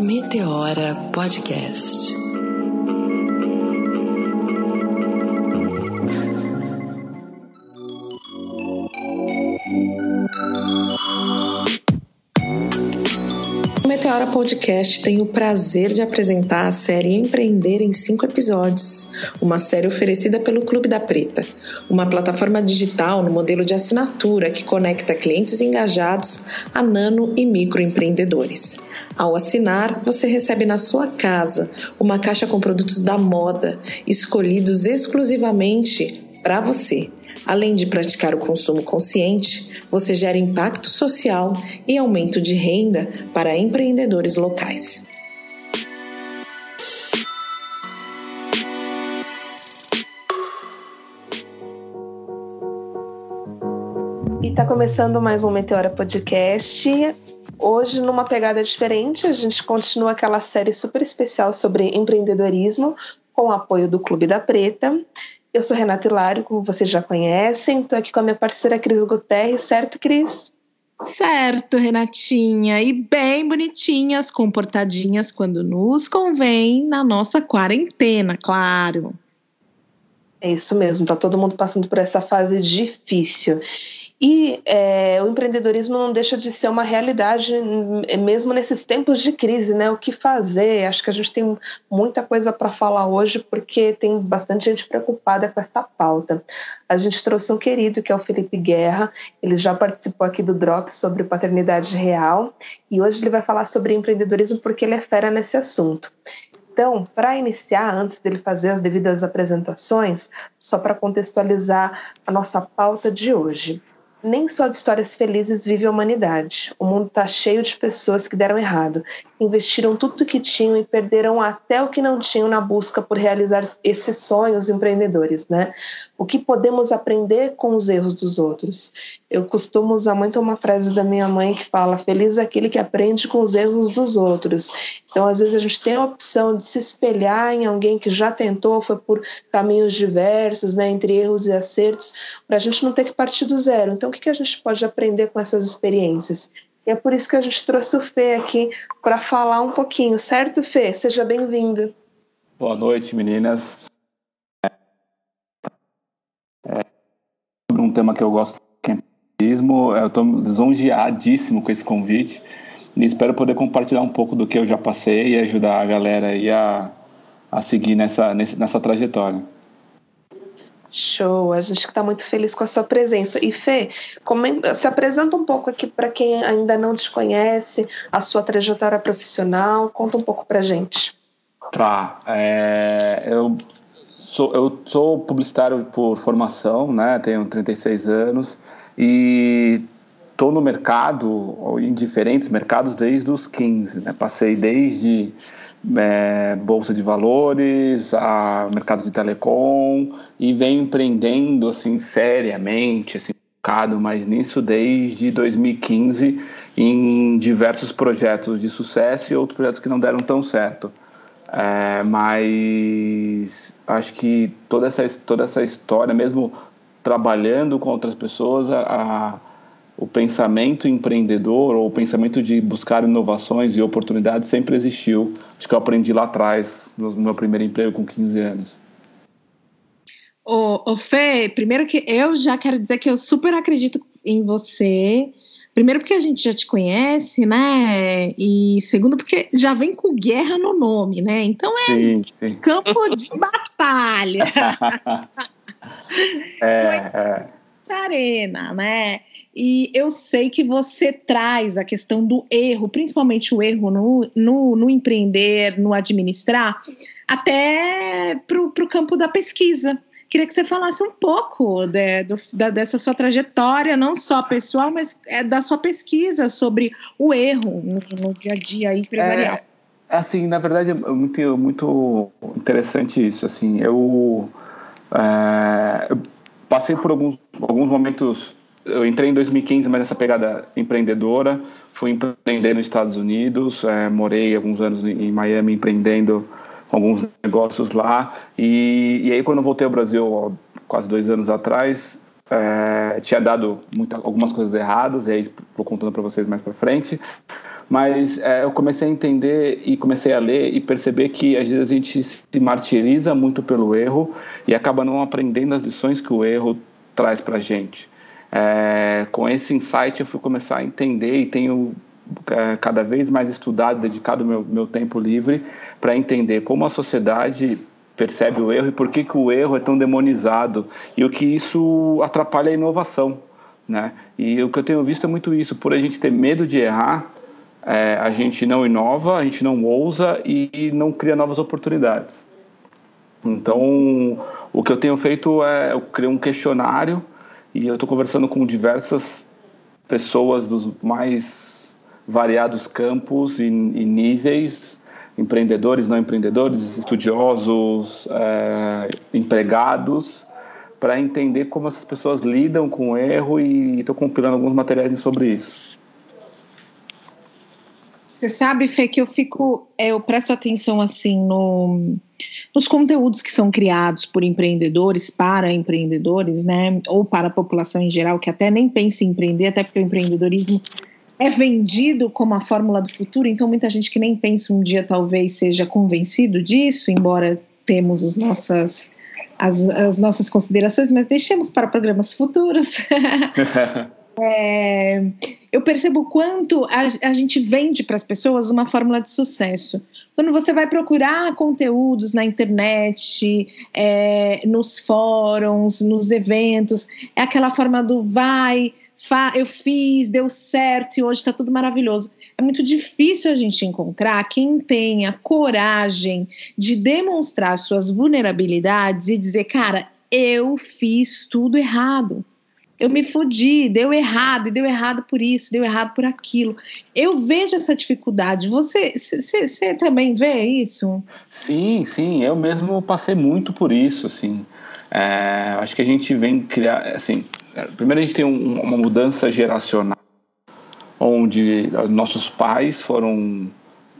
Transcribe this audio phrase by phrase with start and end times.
[0.00, 2.19] Meteora Podcast.
[14.40, 19.06] Podcast tem o prazer de apresentar a série Empreender em cinco episódios,
[19.38, 21.44] uma série oferecida pelo Clube da Preta,
[21.90, 28.78] uma plataforma digital no modelo de assinatura que conecta clientes engajados a nano e microempreendedores.
[29.14, 36.29] Ao assinar, você recebe na sua casa uma caixa com produtos da moda, escolhidos exclusivamente
[36.42, 37.10] para você.
[37.46, 41.52] Além de praticar o consumo consciente, você gera impacto social
[41.86, 45.06] e aumento de renda para empreendedores locais.
[54.42, 56.88] E está começando mais um Meteora Podcast.
[57.58, 62.96] Hoje, numa pegada diferente, a gente continua aquela série super especial sobre empreendedorismo,
[63.34, 64.98] com o apoio do Clube da Preta.
[65.52, 67.80] Eu sou Renata Hilário, como vocês já conhecem.
[67.80, 70.52] Estou aqui com a minha parceira Cris Guterres, certo, Cris?
[71.04, 72.80] Certo, Renatinha.
[72.80, 79.12] E bem bonitinhas, comportadinhas quando nos convém na nossa quarentena, claro.
[80.40, 83.60] É isso mesmo, tá todo mundo passando por essa fase difícil.
[84.22, 87.54] E é, o empreendedorismo não deixa de ser uma realidade,
[88.18, 89.90] mesmo nesses tempos de crise, né?
[89.90, 90.84] O que fazer?
[90.84, 91.56] Acho que a gente tem
[91.90, 96.44] muita coisa para falar hoje, porque tem bastante gente preocupada com essa pauta.
[96.86, 99.10] A gente trouxe um querido, que é o Felipe Guerra,
[99.42, 102.52] ele já participou aqui do Drop sobre paternidade real,
[102.90, 106.12] e hoje ele vai falar sobre empreendedorismo porque ele é fera nesse assunto.
[106.70, 113.10] Então, para iniciar, antes dele fazer as devidas apresentações, só para contextualizar a nossa pauta
[113.10, 113.82] de hoje.
[114.22, 116.74] Nem só de histórias felizes vive a humanidade.
[116.78, 119.02] O mundo está cheio de pessoas que deram errado,
[119.40, 123.16] investiram tudo o que tinham e perderam até o que não tinham na busca por
[123.16, 125.72] realizar esses sonhos empreendedores, né?
[126.18, 128.92] O que podemos aprender com os erros dos outros?
[129.30, 132.78] Eu costumo usar muito uma frase da minha mãe que fala: "Feliz é aquele que
[132.78, 134.70] aprende com os erros dos outros".
[135.10, 138.30] Então, às vezes a gente tem a opção de se espelhar em alguém que já
[138.30, 142.12] tentou, foi por caminhos diversos, né, entre erros e acertos,
[142.46, 143.92] para a gente não ter que partir do zero.
[143.92, 146.50] Então, o que a gente pode aprender com essas experiências?
[146.86, 148.70] E é por isso que a gente trouxe o Fê aqui
[149.02, 150.92] para falar um pouquinho, certo, Fê?
[150.92, 151.94] Seja bem-vindo.
[152.58, 153.78] Boa noite, meninas.
[156.66, 156.82] É
[157.72, 158.98] um tema que eu gosto, que é.
[159.40, 162.42] Eu estou lisonjeadíssimo com esse convite
[162.94, 166.28] e espero poder compartilhar um pouco do que eu já passei e ajudar a galera
[166.28, 166.90] aí a,
[167.50, 169.42] a seguir nessa, nessa trajetória.
[170.90, 173.38] Show, a gente está muito feliz com a sua presença.
[173.44, 173.90] E Fê,
[174.76, 179.88] se apresenta um pouco aqui para quem ainda não te conhece, a sua trajetória profissional,
[179.90, 181.14] conta um pouco para gente.
[181.70, 183.56] Tá, é, eu,
[184.18, 188.58] sou, eu sou publicitário por formação, né, tenho 36 anos
[188.98, 189.82] e
[190.32, 195.32] estou no mercado, em diferentes mercados desde os 15, né, passei desde
[195.96, 203.32] é, bolsa de valores, a mercado de telecom e venho empreendendo assim seriamente, assim,
[203.62, 206.40] focado mais nisso desde 2015
[206.76, 210.90] em diversos projetos de sucesso e outros projetos que não deram tão certo.
[211.52, 216.52] É, mas acho que toda essa, toda essa história, mesmo
[217.02, 219.40] trabalhando com outras pessoas, a,
[220.00, 225.34] o pensamento empreendedor ou o pensamento de buscar inovações e oportunidades sempre existiu.
[225.58, 228.78] Acho que eu aprendi lá atrás, no meu primeiro emprego com 15 anos.
[230.42, 235.28] Ô, ô Fê, primeiro que eu já quero dizer que eu super acredito em você.
[235.74, 238.30] Primeiro porque a gente já te conhece, né?
[238.38, 241.44] E segundo porque já vem com guerra no nome, né?
[241.44, 242.54] Então é sim, sim.
[242.54, 244.44] campo de batalha.
[246.60, 247.59] é, é
[247.94, 249.20] arena, né?
[249.54, 254.76] E eu sei que você traz a questão do erro, principalmente o erro no, no,
[254.76, 256.80] no empreender, no administrar,
[257.26, 259.98] até para o campo da pesquisa.
[260.28, 264.88] Queria que você falasse um pouco de, do, da, dessa sua trajetória, não só pessoal,
[264.88, 269.56] mas é, da sua pesquisa sobre o erro no, no dia a dia empresarial.
[269.56, 269.62] É,
[270.08, 273.44] assim, na verdade, é muito, muito interessante isso.
[273.44, 274.48] Assim, eu,
[275.12, 276.20] é, eu
[276.70, 278.54] passei por alguns, alguns momentos.
[278.84, 281.60] Eu entrei em 2015, mas nessa pegada empreendedora.
[281.92, 286.48] Fui empreender nos Estados Unidos, é, morei alguns anos em Miami empreendendo
[286.90, 288.34] alguns negócios lá.
[288.56, 290.56] E, e aí, quando voltei ao Brasil,
[290.88, 292.18] quase dois anos atrás,
[292.48, 296.72] é, tinha dado muita, algumas coisas erradas, e aí vou contando para vocês mais para
[296.72, 297.20] frente.
[297.90, 301.90] Mas é, eu comecei a entender e comecei a ler e perceber que às vezes
[301.90, 304.32] a gente se martiriza muito pelo erro
[304.64, 306.78] e acaba não aprendendo as lições que o erro
[307.16, 308.08] traz para a gente.
[308.52, 311.92] É, com esse insight eu fui começar a entender e tenho
[312.46, 315.64] é, cada vez mais estudado, dedicado meu, meu tempo livre
[316.00, 317.76] para entender como a sociedade
[318.16, 320.86] percebe o erro e por que, que o erro é tão demonizado
[321.16, 323.38] e o que isso atrapalha a inovação.
[323.88, 324.12] Né?
[324.38, 326.78] E o que eu tenho visto é muito isso, por a gente ter medo de
[326.78, 327.26] errar,
[327.84, 332.44] é, a gente não inova, a gente não ousa e não cria novas oportunidades.
[333.44, 334.38] Então,
[334.72, 337.22] o que eu tenho feito é eu criei um questionário
[337.74, 339.46] e eu estou conversando com diversas
[340.06, 341.96] pessoas dos mais
[342.26, 345.00] variados campos e, e níveis,
[345.38, 350.46] empreendedores, não empreendedores, estudiosos, é, empregados,
[350.98, 355.48] para entender como essas pessoas lidam com o erro e estou compilando alguns materiais sobre
[355.54, 355.89] isso.
[358.40, 362.16] Você sabe, Fê, que eu fico, é, eu presto atenção assim no,
[362.74, 367.02] nos conteúdos que são criados por empreendedores para empreendedores, né?
[367.06, 370.02] Ou para a população em geral, que até nem pensa em empreender, até porque o
[370.02, 370.80] empreendedorismo
[371.38, 375.02] é vendido como a fórmula do futuro, então muita gente que nem pensa um dia
[375.02, 379.10] talvez seja convencido disso, embora temos as nossas,
[379.58, 383.02] as, as nossas considerações, mas deixemos para programas futuros.
[384.42, 385.22] É,
[385.70, 390.00] eu percebo quanto a, a gente vende para as pessoas uma fórmula de sucesso.
[390.34, 397.06] Quando você vai procurar conteúdos na internet, é, nos fóruns, nos eventos,
[397.36, 402.30] é aquela forma do vai, fa, eu fiz, deu certo e hoje está tudo maravilhoso.
[402.56, 406.48] É muito difícil a gente encontrar quem tenha coragem
[406.78, 412.44] de demonstrar suas vulnerabilidades e dizer, cara, eu fiz tudo errado
[413.00, 416.76] eu me fodi, deu errado, e deu errado por isso, deu errado por aquilo.
[417.14, 418.68] Eu vejo essa dificuldade.
[418.68, 421.22] Você, você também vê isso?
[421.50, 422.44] Sim, sim.
[422.44, 424.64] Eu mesmo passei muito por isso, assim.
[425.10, 427.44] É, acho que a gente vem criar, assim,
[427.96, 430.16] primeiro a gente tem um, uma mudança geracional,
[431.18, 433.68] onde nossos pais foram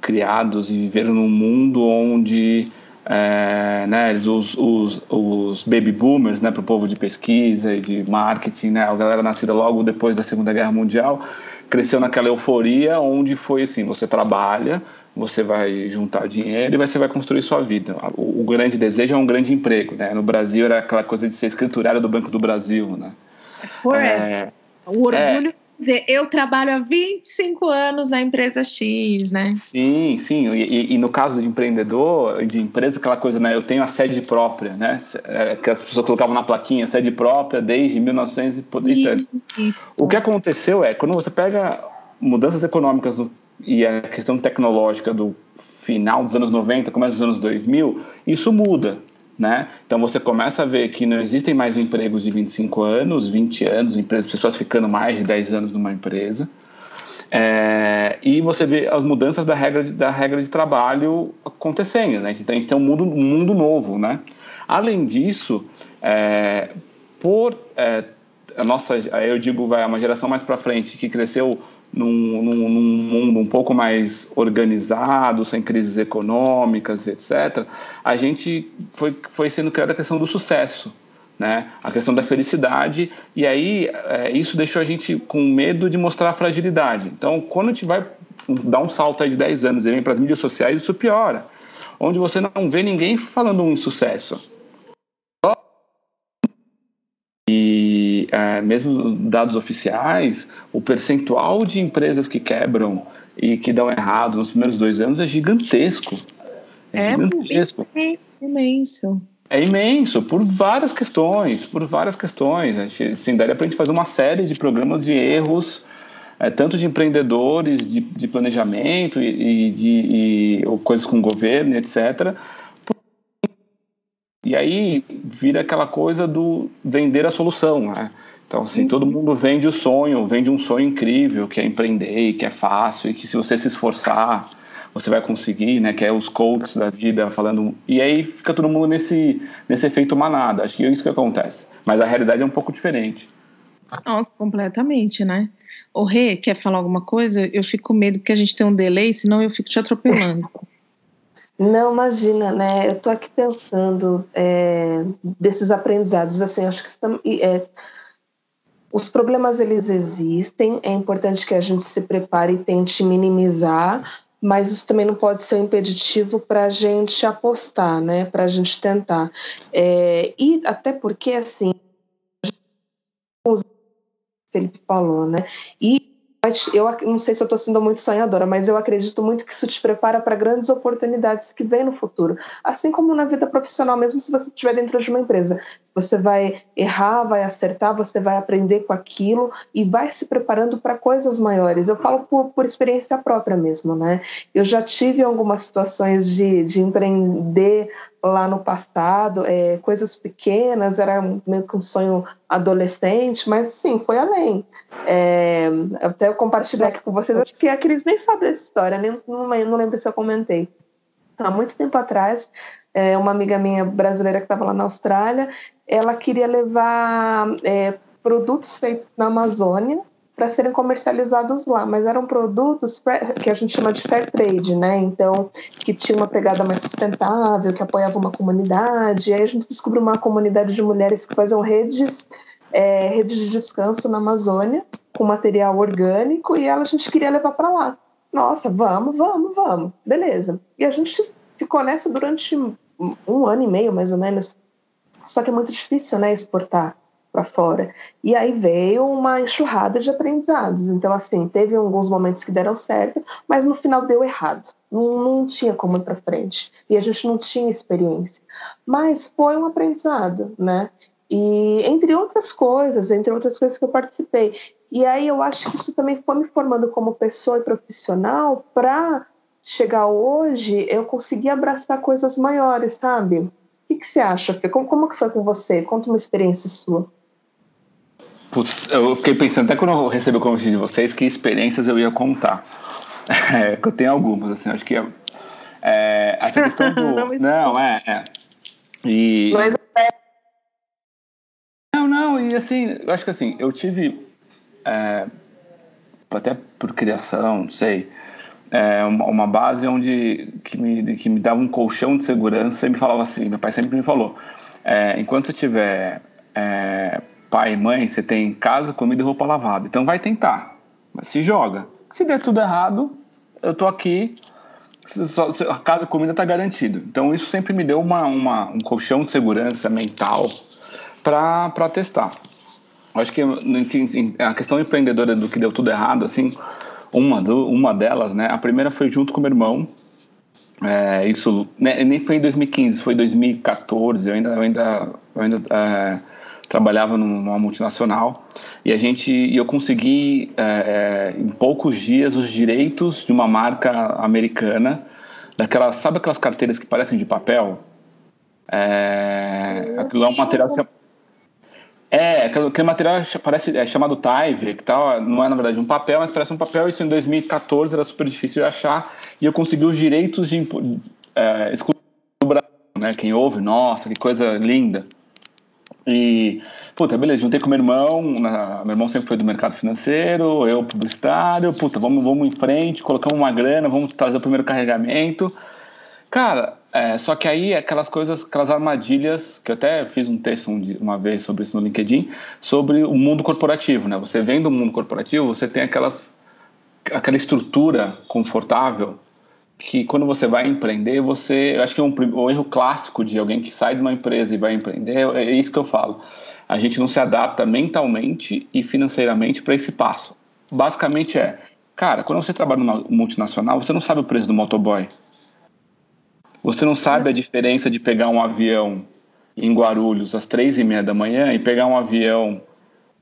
[0.00, 2.68] criados e viveram num mundo onde
[3.12, 8.08] é, né, os, os, os, baby boomers, né, para o povo de pesquisa e de
[8.08, 11.20] marketing, né, a galera nascida logo depois da Segunda Guerra Mundial,
[11.68, 14.80] cresceu naquela euforia onde foi assim, você trabalha,
[15.16, 17.96] você vai juntar dinheiro e você vai construir sua vida.
[18.16, 20.14] O, o grande desejo é um grande emprego, né?
[20.14, 23.10] No Brasil era aquela coisa de ser escriturário do Banco do Brasil, né?
[23.82, 23.98] Foi.
[23.98, 24.52] É,
[24.86, 29.54] o orgulho é, dizer, eu trabalho há 25 anos na empresa X, né?
[29.56, 30.52] Sim, sim.
[30.52, 33.54] E, e, no caso de empreendedor, de empresa, aquela coisa, né?
[33.54, 35.00] Eu tenho a sede própria, né?
[35.24, 38.64] É, que as pessoas colocavam na plaquinha, sede própria desde 1900 e
[39.96, 41.82] O que aconteceu é, quando você pega
[42.20, 43.30] mudanças econômicas no,
[43.64, 48.98] e a questão tecnológica do final dos anos 90, começo dos anos 2000, isso muda.
[49.40, 49.68] Né?
[49.86, 53.96] Então você começa a ver que não existem mais empregos de 25 anos, 20 anos,
[53.96, 56.46] empresas, pessoas ficando mais de 10 anos numa empresa.
[57.30, 62.32] É, e você vê as mudanças da regra de, da regra de trabalho acontecendo, né?
[62.38, 64.20] Então a gente tem um mundo, um mundo novo, né?
[64.68, 65.64] Além disso,
[66.02, 66.68] é,
[67.18, 68.04] por é,
[68.58, 71.58] a nossa, eu digo, vai uma geração mais para frente que cresceu
[71.92, 77.66] num, num, num, mundo um pouco mais organizado, sem crises econômicas, etc.,
[78.04, 80.92] a gente foi, foi sendo criada a questão do sucesso,
[81.38, 81.68] né?
[81.82, 86.30] a questão da felicidade, e aí é, isso deixou a gente com medo de mostrar
[86.30, 87.08] a fragilidade.
[87.08, 88.06] Então, quando a gente vai
[88.48, 91.46] dar um salto de 10 anos e vem para as mídias sociais, isso piora,
[91.98, 94.50] onde você não vê ninguém falando um insucesso.
[98.30, 103.02] É, mesmo dados oficiais, o percentual de empresas que quebram
[103.36, 106.16] e que dão errado nos primeiros dois anos é gigantesco.
[106.92, 107.86] É, é gigantesco.
[107.94, 109.20] É imenso.
[109.48, 112.78] É imenso, por várias questões, por várias questões.
[112.78, 115.82] A gente, assim, daria para a gente fazer uma série de programas de erros,
[116.38, 121.76] é, tanto de empreendedores, de, de planejamento e, e de e, coisas com o governo,
[121.76, 122.34] etc.,
[124.44, 128.10] e aí vira aquela coisa do vender a solução, né?
[128.46, 129.12] Então, assim, todo uhum.
[129.12, 133.14] mundo vende o sonho, vende um sonho incrível, que é empreender, que é fácil, e
[133.14, 134.48] que se você se esforçar,
[134.92, 135.92] você vai conseguir, né?
[135.92, 137.74] Que é os coaches da vida falando.
[137.86, 140.64] E aí fica todo mundo nesse, nesse efeito manada.
[140.64, 141.66] Acho que é isso que acontece.
[141.84, 143.28] Mas a realidade é um pouco diferente.
[144.04, 145.48] Nossa, completamente, né?
[145.92, 147.48] O Rê, quer falar alguma coisa?
[147.52, 150.48] Eu fico com medo porque a gente tem um delay, senão eu fico te atropelando.
[151.60, 152.88] Não, imagina, né?
[152.88, 156.88] Eu estou aqui pensando é, desses aprendizados, assim, acho que
[157.42, 157.68] é,
[158.90, 164.72] Os problemas eles existem, é importante que a gente se prepare e tente minimizar, mas
[164.72, 168.24] isso também não pode ser um impeditivo para a gente apostar, né?
[168.24, 169.30] Para a gente tentar.
[169.70, 171.74] É, e até porque, assim,
[173.46, 173.54] o
[174.50, 175.46] Felipe falou, né?
[175.78, 176.09] E
[176.72, 179.66] eu não sei se eu estou sendo muito sonhadora, mas eu acredito muito que isso
[179.66, 182.38] te prepara para grandes oportunidades que vêm no futuro.
[182.64, 185.60] Assim como na vida profissional, mesmo se você estiver dentro de uma empresa.
[185.94, 190.96] Você vai errar, vai acertar, você vai aprender com aquilo e vai se preparando para
[190.96, 191.88] coisas maiores.
[191.88, 194.22] Eu falo por, por experiência própria mesmo, né?
[194.54, 197.90] Eu já tive algumas situações de, de empreender
[198.22, 204.18] lá no passado, é, coisas pequenas, era meio que um sonho adolescente, mas sim, foi
[204.18, 204.64] além.
[205.06, 205.68] É,
[206.02, 209.18] até eu compartilhar aqui com vocês, acho que a Cris nem sabe dessa história, nem,
[209.26, 210.68] não, não lembro se eu comentei.
[211.38, 212.50] Há muito tempo atrás,
[212.92, 215.48] é, uma amiga minha brasileira que estava lá na Austrália,
[215.86, 220.02] ela queria levar é, produtos feitos na Amazônia
[220.40, 223.04] para serem comercializados lá, mas eram produtos
[223.42, 224.96] que a gente chama de fair trade, né?
[224.96, 229.30] Então, que tinha uma pegada mais sustentável, que apoiava uma comunidade.
[229.30, 232.26] E aí a gente descobriu uma comunidade de mulheres que faziam redes,
[232.72, 234.82] é, redes de descanso na Amazônia,
[235.14, 237.98] com material orgânico, e ela, a gente queria levar para lá.
[238.32, 239.92] Nossa, vamos, vamos, vamos.
[240.06, 240.58] Beleza.
[240.78, 241.22] E a gente
[241.58, 242.56] ficou nessa durante
[243.28, 244.56] um ano e meio, mais ou menos.
[245.26, 246.96] Só que é muito difícil, né, exportar
[247.32, 247.94] para fora.
[248.22, 250.88] E aí veio uma enxurrada de aprendizados.
[250.88, 254.68] Então, assim, teve alguns momentos que deram certo, mas no final deu errado.
[254.90, 256.72] Não, não tinha como ir para frente.
[256.88, 258.42] E a gente não tinha experiência.
[258.84, 260.90] Mas foi um aprendizado, né?
[261.30, 264.54] E entre outras coisas, entre outras coisas que eu participei.
[264.90, 269.26] E aí eu acho que isso também foi me formando como pessoa e profissional para
[269.62, 273.38] chegar hoje eu conseguir abraçar coisas maiores, sabe?
[273.38, 273.52] O
[273.86, 274.68] que, que você acha, Fê?
[274.68, 275.82] Como, como que foi com você?
[275.82, 277.10] Conta uma experiência sua.
[278.50, 281.98] Putz, eu fiquei pensando, até quando eu recebi o convite de vocês, que experiências eu
[281.98, 282.64] ia contar.
[283.52, 285.06] É, que eu tenho algumas, assim, acho que é,
[285.82, 287.14] é essa questão do.
[287.14, 288.24] não, não, é, é.
[289.04, 289.52] E.
[289.96, 290.08] É.
[291.94, 294.26] Não, não, e assim, eu acho que assim, eu tive.
[294.84, 295.28] É,
[296.28, 298.10] até por criação, não sei.
[298.72, 302.90] É, uma, uma, base onde que me, que me dava um colchão de segurança e
[302.90, 304.36] me falava assim, meu pai sempre me falou,
[304.84, 306.20] é, enquanto você tiver
[306.54, 309.86] é, pai e mãe, você tem casa, comida e roupa lavada.
[309.86, 310.76] Então vai tentar,
[311.12, 311.86] mas se joga.
[312.10, 313.12] Se der tudo errado,
[313.62, 314.36] eu tô aqui,
[315.68, 317.02] a casa e comida tá garantido.
[317.06, 320.48] Então isso sempre me deu uma, uma um colchão de segurança mental
[321.22, 322.32] para testar.
[323.14, 323.42] Acho que
[324.38, 326.52] a questão empreendedora do que deu tudo errado, assim,
[327.12, 328.46] uma, do, uma delas, né?
[328.48, 329.88] A primeira foi junto com meu irmão.
[330.82, 334.28] É, isso né, nem foi em 2015, foi em 2014.
[334.28, 336.18] Eu ainda, eu ainda, eu ainda é,
[336.70, 338.48] trabalhava numa multinacional
[338.84, 343.48] e a gente e eu consegui é, é, em poucos dias os direitos de uma
[343.48, 345.02] marca americana
[345.58, 347.80] daquelas sabe aquelas carteiras que parecem de papel?
[348.70, 350.68] É, aquilo é um material
[352.08, 356.30] é aquele material parece é chamado Tyvek tal não é na verdade um papel mas
[356.30, 359.96] parece um papel isso em 2014 era super difícil de achar e eu consegui os
[359.96, 360.68] direitos de
[361.34, 361.98] é, excluir
[362.40, 363.12] do Brasil né?
[363.12, 365.04] Quem ouve nossa que coisa linda
[366.06, 366.62] e,
[366.96, 370.82] puta, beleza, juntei com meu irmão, na, meu irmão sempre foi do mercado financeiro, eu
[370.82, 375.52] publicitário, puta, vamos, vamos em frente, colocamos uma grana, vamos trazer o primeiro carregamento.
[376.30, 380.70] Cara, é, só que aí aquelas coisas, aquelas armadilhas, que eu até fiz um texto
[380.70, 382.30] um, uma vez sobre isso no LinkedIn,
[382.60, 384.16] sobre o mundo corporativo, né?
[384.18, 386.34] Você vem do mundo corporativo, você tem aquelas,
[387.12, 389.18] aquela estrutura confortável
[389.80, 391.74] que quando você vai empreender, você.
[391.76, 394.54] Eu acho que é um, um erro clássico de alguém que sai de uma empresa
[394.54, 396.20] e vai empreender, é, é isso que eu falo.
[396.68, 400.36] A gente não se adapta mentalmente e financeiramente para esse passo.
[400.70, 401.58] Basicamente é,
[401.96, 405.08] cara, quando você trabalha numa multinacional, você não sabe o preço do motoboy.
[406.62, 409.02] Você não sabe a diferença de pegar um avião
[409.56, 412.60] em Guarulhos às três e meia da manhã e pegar um avião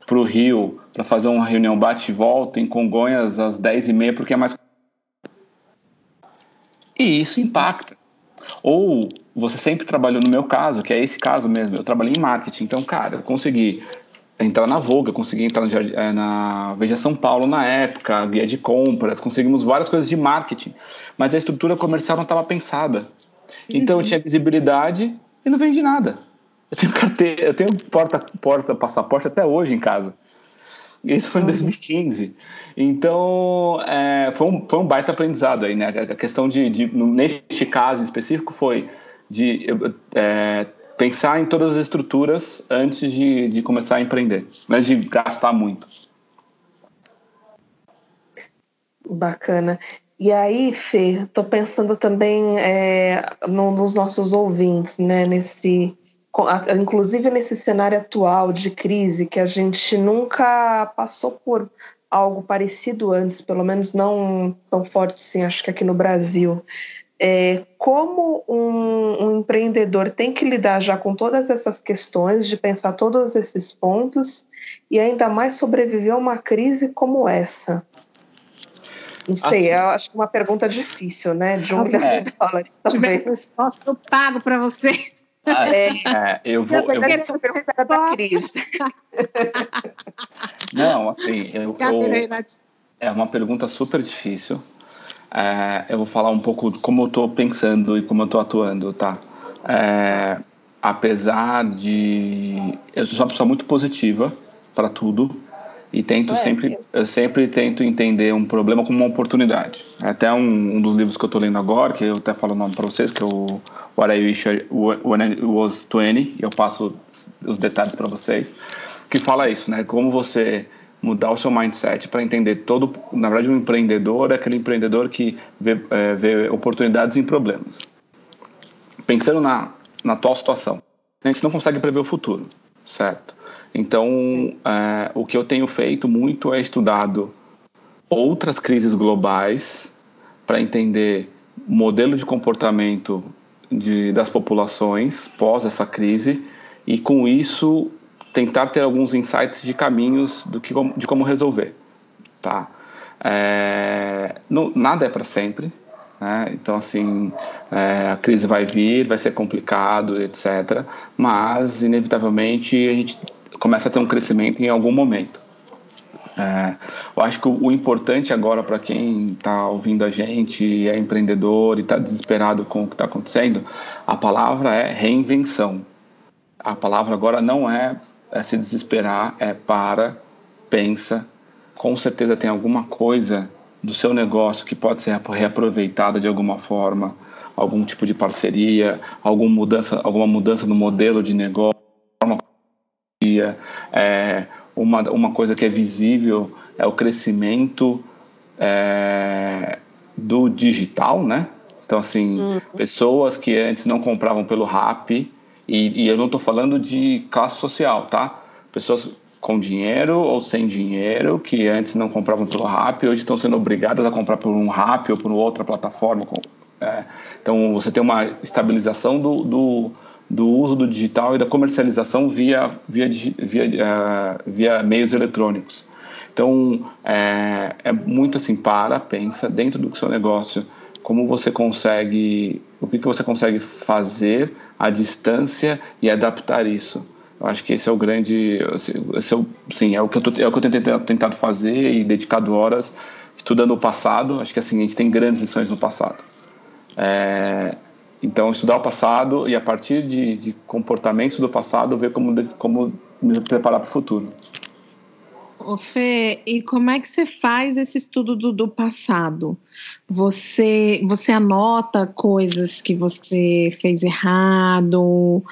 [0.05, 3.93] para o Rio para fazer uma reunião bate e volta em Congonhas às dez e
[3.93, 4.59] meia porque é mais
[6.99, 7.97] e isso impacta.
[8.63, 12.21] Ou você sempre trabalhou, no meu caso, que é esse caso mesmo, eu trabalhei em
[12.21, 12.65] marketing.
[12.65, 13.83] Então, cara, eu consegui
[14.39, 18.57] entrar na eu consegui entrar na, eh, na Veja São Paulo na época, guia de
[18.57, 20.75] compras, conseguimos várias coisas de marketing.
[21.17, 23.09] Mas a estrutura comercial não estava pensada.
[23.69, 24.03] Então uhum.
[24.03, 25.15] eu tinha visibilidade
[25.45, 26.19] e não vendi nada.
[26.71, 30.15] Eu tenho carteira, eu tenho porta, porta, passaporte até hoje em casa.
[31.05, 32.35] Isso foi em 2015.
[32.77, 35.89] Então, é, foi, um, foi um baita aprendizado aí, né?
[35.89, 38.89] A questão de, de neste caso em específico, foi
[39.31, 39.67] de
[40.15, 45.53] é, pensar em todas as estruturas antes de, de começar a empreender, antes de gastar
[45.53, 45.87] muito.
[49.09, 49.79] Bacana.
[50.19, 55.97] E aí, Fê, estou pensando também é, num dos nossos ouvintes, né, nesse,
[56.79, 61.71] inclusive nesse cenário atual de crise, que a gente nunca passou por
[62.11, 66.65] algo parecido antes, pelo menos não tão forte assim, acho que aqui no Brasil.
[67.21, 72.93] É, como um, um, empreendedor tem que lidar já com todas essas questões, de pensar
[72.93, 74.47] todos esses pontos
[74.89, 77.85] e ainda mais sobreviver a uma crise como essa?
[79.29, 81.59] Não sei, assim, acho que uma pergunta difícil, né?
[81.59, 82.21] De um milhão é.
[82.21, 83.23] de dólares também.
[83.85, 85.13] Eu pago para você.
[85.57, 86.79] Ah, é, é, eu vou.
[86.79, 88.53] Eu, eu vou perguntar da crise.
[90.73, 92.29] Não, assim, eu, eu,
[93.01, 94.63] é uma pergunta super difícil.
[95.31, 98.93] É, eu vou falar um pouco como eu estou pensando e como eu estou atuando,
[98.93, 99.19] tá?
[99.65, 100.39] É,
[100.81, 104.33] apesar de eu sou uma pessoa muito positiva
[104.75, 105.48] para tudo
[105.93, 109.85] e tento é sempre eu sempre tento entender um problema como uma oportunidade.
[110.03, 112.57] Até um, um dos livros que eu estou lendo agora, que eu até falo o
[112.57, 113.61] nome para vocês, que é o
[113.97, 116.95] What I Wish I, When I Was 20, e eu passo
[117.45, 118.55] os detalhes para vocês,
[119.09, 119.83] que fala isso, né?
[119.83, 120.67] Como você
[121.01, 122.95] mudar o seu mindset para entender todo.
[123.13, 127.81] Na verdade, um empreendedor é aquele empreendedor que vê, é, vê oportunidades em problemas.
[129.07, 129.71] Pensando na,
[130.05, 130.83] na atual situação,
[131.25, 132.47] a gente não consegue prever o futuro,
[132.85, 133.38] certo?
[133.75, 137.33] Então, é, o que eu tenho feito muito é estudado
[138.09, 139.93] outras crises globais
[140.47, 141.31] para entender
[141.67, 143.23] modelo de comportamento
[143.71, 146.43] de, das populações pós essa crise
[146.87, 147.91] e com isso
[148.33, 151.75] tentar ter alguns insights de caminhos do que, de como resolver,
[152.41, 152.69] tá?
[153.23, 155.73] É, não, nada é para sempre,
[156.21, 156.51] né?
[156.53, 157.33] Então, assim,
[157.71, 160.85] é, a crise vai vir, vai ser complicado, etc.
[161.17, 163.19] Mas, inevitavelmente, a gente
[163.59, 165.41] começa a ter um crescimento em algum momento.
[166.37, 166.77] É,
[167.17, 171.79] eu acho que o, o importante agora para quem está ouvindo a gente, é empreendedor
[171.79, 173.61] e está desesperado com o que está acontecendo,
[174.07, 175.85] a palavra é reinvenção.
[176.59, 177.97] A palavra agora não é
[178.31, 180.21] é se desesperar, é para,
[180.69, 181.27] pensa.
[181.75, 183.51] Com certeza tem alguma coisa
[183.83, 187.15] do seu negócio que pode ser reaproveitada de alguma forma,
[187.57, 191.81] algum tipo de parceria, alguma mudança, alguma mudança no modelo de negócio,
[193.93, 198.03] é, uma, uma coisa que é visível é o crescimento
[198.59, 199.79] é,
[200.17, 201.47] do digital, né?
[201.85, 202.61] Então, assim, uhum.
[202.77, 205.31] pessoas que antes não compravam pelo RAP, e,
[205.67, 208.43] e eu não estou falando de classe social, tá?
[208.73, 209.11] Pessoas
[209.41, 214.05] com dinheiro ou sem dinheiro, que antes não compravam pelo RAP, hoje estão sendo obrigadas
[214.05, 216.27] a comprar por um RAP ou por outra plataforma.
[216.81, 217.05] É,
[217.41, 219.91] então, você tem uma estabilização do, do,
[220.29, 225.85] do, uso do digital e da comercialização via, via, via, uh, via meios eletrônicos.
[226.33, 230.65] Então, é, é muito assim, para, pensa dentro do seu negócio,
[231.03, 237.05] como você consegue, o que, que você consegue fazer à distância e adaptar isso.
[237.41, 238.59] Eu acho que esse é o grande,
[239.17, 241.35] esse é o, sim, é o que eu, tô, é o que eu tenho tentado
[241.37, 242.93] fazer e dedicado horas
[243.37, 244.41] estudando o passado.
[244.41, 246.23] Acho que assim a gente tem grandes lições no passado.
[246.97, 247.77] É,
[248.23, 252.93] então estudar o passado e a partir de, de comportamentos do passado ver como como
[253.21, 254.33] me preparar para o futuro.
[255.59, 259.59] Ô Fê, e como é que você faz esse estudo do, do passado?
[260.09, 265.43] Você, você anota coisas que você fez errado?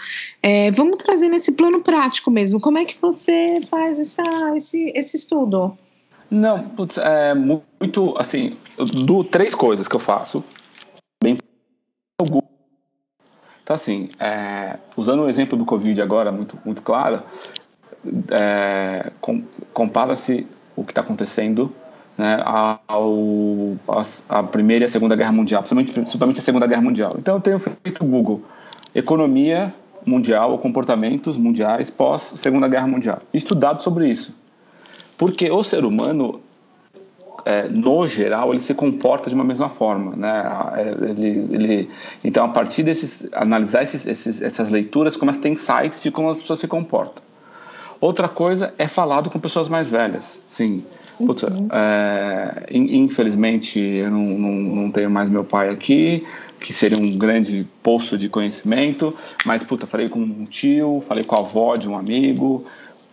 [0.43, 2.61] É, vamos trazer nesse plano prático mesmo.
[2.61, 4.23] Como é que você faz essa,
[4.57, 5.77] esse, esse estudo?
[6.31, 8.57] Não, putz, é muito assim,
[9.05, 10.43] do três coisas que eu faço.
[11.23, 11.37] Bem
[13.67, 17.21] então, assim, é, usando o exemplo do Covid agora, muito, muito claro,
[18.31, 21.75] é, com, compara-se o que está acontecendo
[22.17, 26.83] né, ao, a, a, Primeira e a Segunda Guerra Mundial, principalmente, principalmente a Segunda Guerra
[26.83, 27.17] Mundial.
[27.19, 28.45] Então eu tenho feito o Google,
[28.95, 29.75] economia
[30.07, 34.33] mundial ou comportamentos mundiais pós Segunda Guerra Mundial, estudado sobre isso.
[35.19, 36.41] Porque o ser humano,
[37.47, 40.43] é, no geral, ele se comporta de uma mesma forma, né?
[41.09, 41.91] Ele, ele,
[42.25, 46.29] então, a partir desses, analisar esses, esses, essas leituras, começa a ter insights de como
[46.29, 47.23] as pessoas se comportam.
[48.01, 50.43] Outra coisa é falado com pessoas mais velhas.
[50.49, 50.83] Sim.
[51.25, 51.69] Putz, uhum.
[51.73, 56.27] é, infelizmente, eu não, não, não, tenho mais meu pai aqui,
[56.61, 61.37] que seria um grande poço de conhecimento, mas, puta, falei com um tio, falei com
[61.37, 62.67] a avó de um amigo,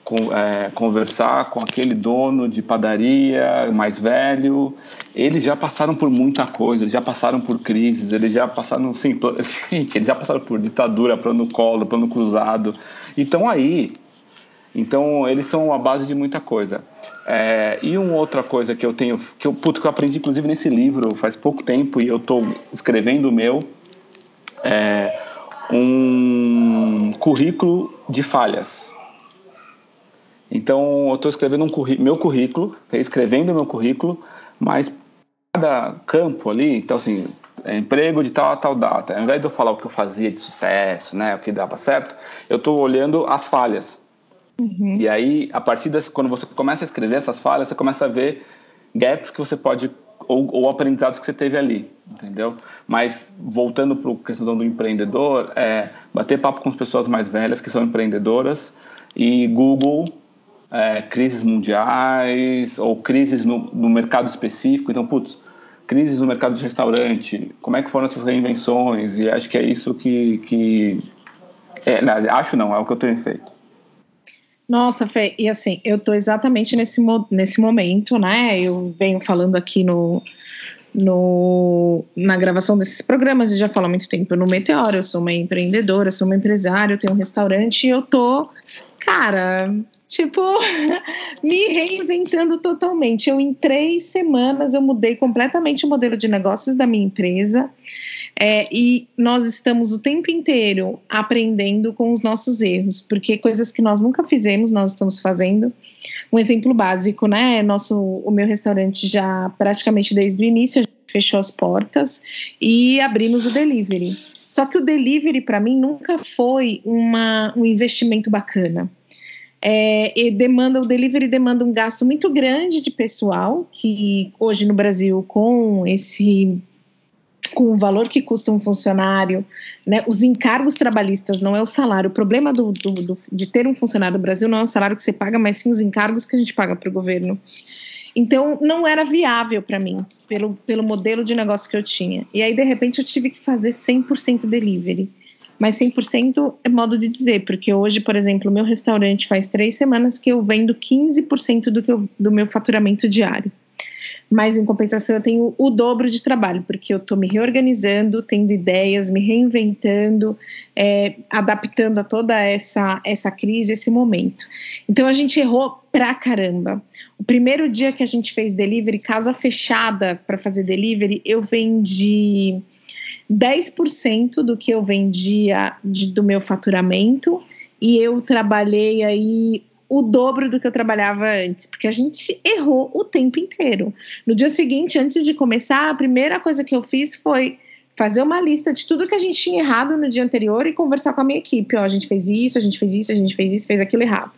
[0.03, 4.75] com, é, conversar com aquele dono de padaria mais velho.
[5.15, 9.17] Eles já passaram por muita coisa, eles já passaram por crises, eles já passaram, sim,
[9.71, 12.73] gente, eles já passaram por ditadura, plano colo, plano cruzado.
[13.17, 13.93] Então aí,
[14.75, 16.83] então eles são a base de muita coisa.
[17.25, 20.45] É, e uma outra coisa que eu tenho, que eu, puto, que eu aprendi inclusive
[20.47, 23.63] nesse livro faz pouco tempo e eu estou escrevendo o meu,
[24.63, 25.17] é
[25.71, 28.92] um currículo de falhas
[30.55, 34.21] então, eu estou escrevendo um meu currículo, escrevendo meu currículo,
[34.59, 34.93] mas
[35.51, 37.25] cada campo ali, então assim,
[37.63, 39.15] é emprego de tal a tal data.
[39.15, 41.75] Ao invés de eu falar o que eu fazia de sucesso, né, o que dava
[41.75, 42.15] certo,
[42.47, 43.99] eu estou olhando as falhas.
[44.59, 44.97] Uhum.
[44.99, 48.07] E aí, a partir das, quando você começa a escrever essas falhas, você começa a
[48.07, 48.45] ver
[48.95, 49.89] gaps que você pode
[50.27, 52.55] ou, ou aprendizados que você teve ali, entendeu?
[52.87, 57.59] Mas voltando para a questão do empreendedor, é bater papo com as pessoas mais velhas
[57.59, 58.71] que são empreendedoras
[59.15, 60.22] e Google
[60.73, 64.89] é, crises mundiais ou crises no, no, mercado específico.
[64.89, 65.37] Então, putz,
[65.85, 69.19] crises no mercado de restaurante, como é que foram essas reinvenções?
[69.19, 70.39] E acho que é isso que...
[70.39, 70.99] que
[71.85, 73.53] é, não, acho não, é o que eu tenho feito.
[74.67, 78.59] Nossa, Fê, e assim, eu tô exatamente nesse, nesse momento, né?
[78.59, 80.23] Eu venho falando aqui no,
[80.95, 84.95] no, na gravação desses programas e já falo há muito tempo no Meteoro.
[84.95, 88.49] Eu sou uma empreendedora, sou uma empresária, eu tenho um restaurante e eu tô,
[88.99, 89.75] cara,
[90.07, 90.41] tipo,
[91.43, 93.29] me reinventando totalmente.
[93.29, 97.69] Eu, em três semanas, eu mudei completamente o modelo de negócios da minha empresa.
[98.39, 103.81] É, e nós estamos o tempo inteiro aprendendo com os nossos erros, porque coisas que
[103.81, 105.71] nós nunca fizemos, nós estamos fazendo.
[106.31, 107.61] Um exemplo básico, né?
[107.61, 112.21] Nosso, o meu restaurante já praticamente desde o início fechou as portas
[112.59, 114.17] e abrimos o delivery.
[114.49, 118.89] Só que o delivery para mim nunca foi uma, um investimento bacana
[119.65, 124.73] é, e demanda o delivery demanda um gasto muito grande de pessoal que hoje no
[124.73, 126.61] Brasil com esse
[127.55, 129.45] com o valor que custa um funcionário,
[129.85, 132.09] né, os encargos trabalhistas não é o salário.
[132.09, 134.97] O problema do, do, do, de ter um funcionário no Brasil não é o salário
[134.97, 137.39] que você paga, mas sim os encargos que a gente paga para o governo.
[138.15, 139.97] Então, não era viável para mim,
[140.27, 142.25] pelo, pelo modelo de negócio que eu tinha.
[142.33, 145.11] E aí, de repente, eu tive que fazer 100% delivery
[145.59, 150.17] mas 100% é modo de dizer, porque hoje, por exemplo, meu restaurante faz três semanas
[150.17, 153.51] que eu vendo 15% do, que eu, do meu faturamento diário.
[154.29, 158.51] Mas em compensação eu tenho o dobro de trabalho, porque eu estou me reorganizando, tendo
[158.51, 160.37] ideias, me reinventando,
[160.75, 164.45] é, adaptando a toda essa, essa crise, esse momento.
[164.89, 166.81] Então a gente errou pra caramba.
[167.17, 172.61] O primeiro dia que a gente fez delivery, casa fechada para fazer delivery, eu vendi
[173.31, 177.41] 10% do que eu vendia de, do meu faturamento
[177.81, 182.89] e eu trabalhei aí o dobro do que eu trabalhava antes, porque a gente errou
[182.93, 183.93] o tempo inteiro.
[184.25, 187.59] No dia seguinte, antes de começar, a primeira coisa que eu fiz foi
[187.95, 191.13] fazer uma lista de tudo que a gente tinha errado no dia anterior e conversar
[191.13, 191.75] com a minha equipe.
[191.75, 194.01] Ó, a gente fez isso, a gente fez isso, a gente fez isso, fez aquilo
[194.01, 194.31] errado.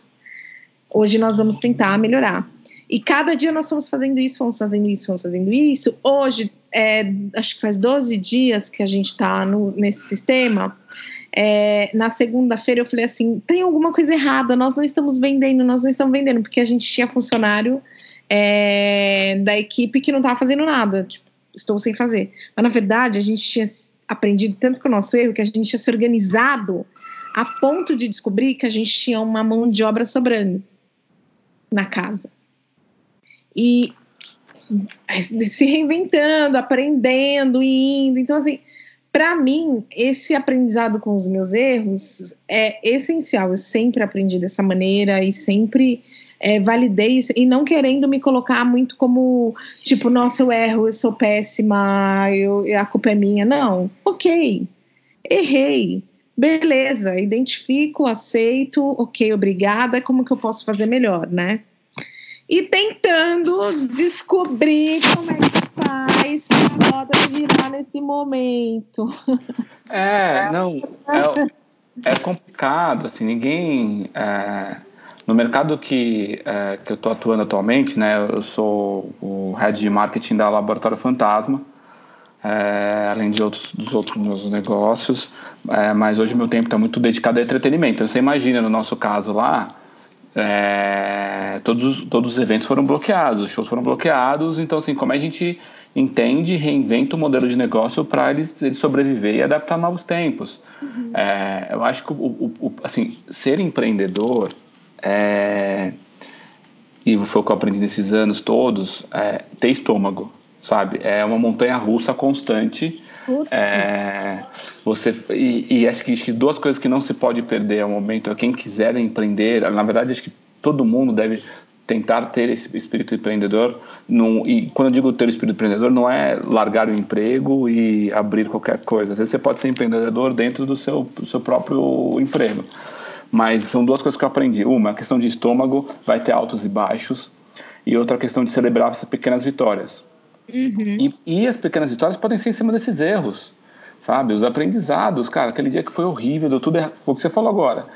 [0.90, 2.48] Hoje nós vamos tentar melhorar.
[2.88, 5.96] E cada dia nós fomos fazendo isso, fomos fazendo isso, fomos fazendo isso.
[6.02, 10.78] Hoje, é, acho que faz 12 dias que a gente está nesse sistema.
[11.34, 15.82] É, na segunda-feira eu falei assim: tem alguma coisa errada, nós não estamos vendendo, nós
[15.82, 17.82] não estamos vendendo, porque a gente tinha funcionário
[18.28, 22.30] é, da equipe que não estava fazendo nada, tipo, estou sem fazer.
[22.54, 23.66] Mas na verdade a gente tinha
[24.06, 26.86] aprendido tanto com o nosso erro que a gente tinha se organizado
[27.34, 30.62] a ponto de descobrir que a gente tinha uma mão de obra sobrando
[31.72, 32.28] na casa
[33.54, 33.94] e
[35.48, 38.18] se reinventando, aprendendo, indo.
[38.18, 38.58] Então, assim,
[39.12, 43.50] para mim, esse aprendizado com os meus erros é essencial.
[43.50, 46.02] Eu sempre aprendi dessa maneira e sempre
[46.38, 50.92] é, validei isso, e não querendo me colocar muito como tipo, nossa, eu erro, eu
[50.92, 53.44] sou péssima, eu, a culpa é minha.
[53.44, 54.66] Não, ok,
[55.30, 56.02] errei.
[56.36, 60.00] Beleza, identifico, aceito, ok, obrigada.
[60.02, 61.60] Como que eu posso fazer melhor, né?
[62.48, 69.14] E tentando descobrir como é que faz para a roda girar nesse momento.
[69.88, 74.10] É, não, é, é complicado, assim, ninguém...
[74.14, 74.76] É,
[75.26, 79.90] no mercado que, é, que eu estou atuando atualmente, né, eu sou o head de
[79.90, 81.60] marketing da Laboratório Fantasma,
[82.44, 85.28] é, além de outros, dos outros meus negócios,
[85.68, 87.94] é, mas hoje meu tempo está muito dedicado ao entretenimento.
[87.94, 89.66] Então, você imagina, no nosso caso lá,
[90.32, 91.15] é,
[91.64, 94.58] todos, todos os eventos foram bloqueados, os shows foram bloqueados.
[94.58, 95.58] Então, assim, como a gente
[95.94, 100.60] entende, reinventa o modelo de negócio para eles, eles sobreviver e adaptar a novos tempos.
[100.82, 101.10] Uhum.
[101.14, 104.52] É, eu acho que o, o, o, assim, ser empreendedor
[105.02, 105.92] é,
[107.04, 111.00] e foi o que eu aprendi nesses anos todos, é, ter estômago, sabe?
[111.02, 113.00] É uma montanha russa constante.
[113.50, 114.42] É,
[114.84, 117.88] você e, e acho, que, acho que duas coisas que não se pode perder ao
[117.88, 119.68] momento é quem quiser empreender.
[119.70, 121.42] Na verdade, acho que todo mundo deve
[121.86, 123.80] tentar ter esse espírito empreendedor.
[124.08, 128.12] Num, e quando eu digo ter o espírito empreendedor, não é largar o emprego e
[128.12, 129.12] abrir qualquer coisa.
[129.12, 132.64] Às vezes você pode ser empreendedor dentro do seu, do seu próprio emprego.
[133.30, 134.64] Mas são duas coisas que eu aprendi.
[134.64, 137.30] Uma, a questão de estômago, vai ter altos e baixos.
[137.84, 140.04] E outra, a questão de celebrar essas pequenas vitórias.
[140.52, 140.96] Uhum.
[141.00, 143.52] E, e as pequenas vitórias podem ser em cima desses erros,
[144.00, 144.32] sabe?
[144.32, 146.94] Os aprendizados, cara, aquele dia que foi horrível, deu tudo errado.
[146.94, 147.86] Foi o que você falou agora.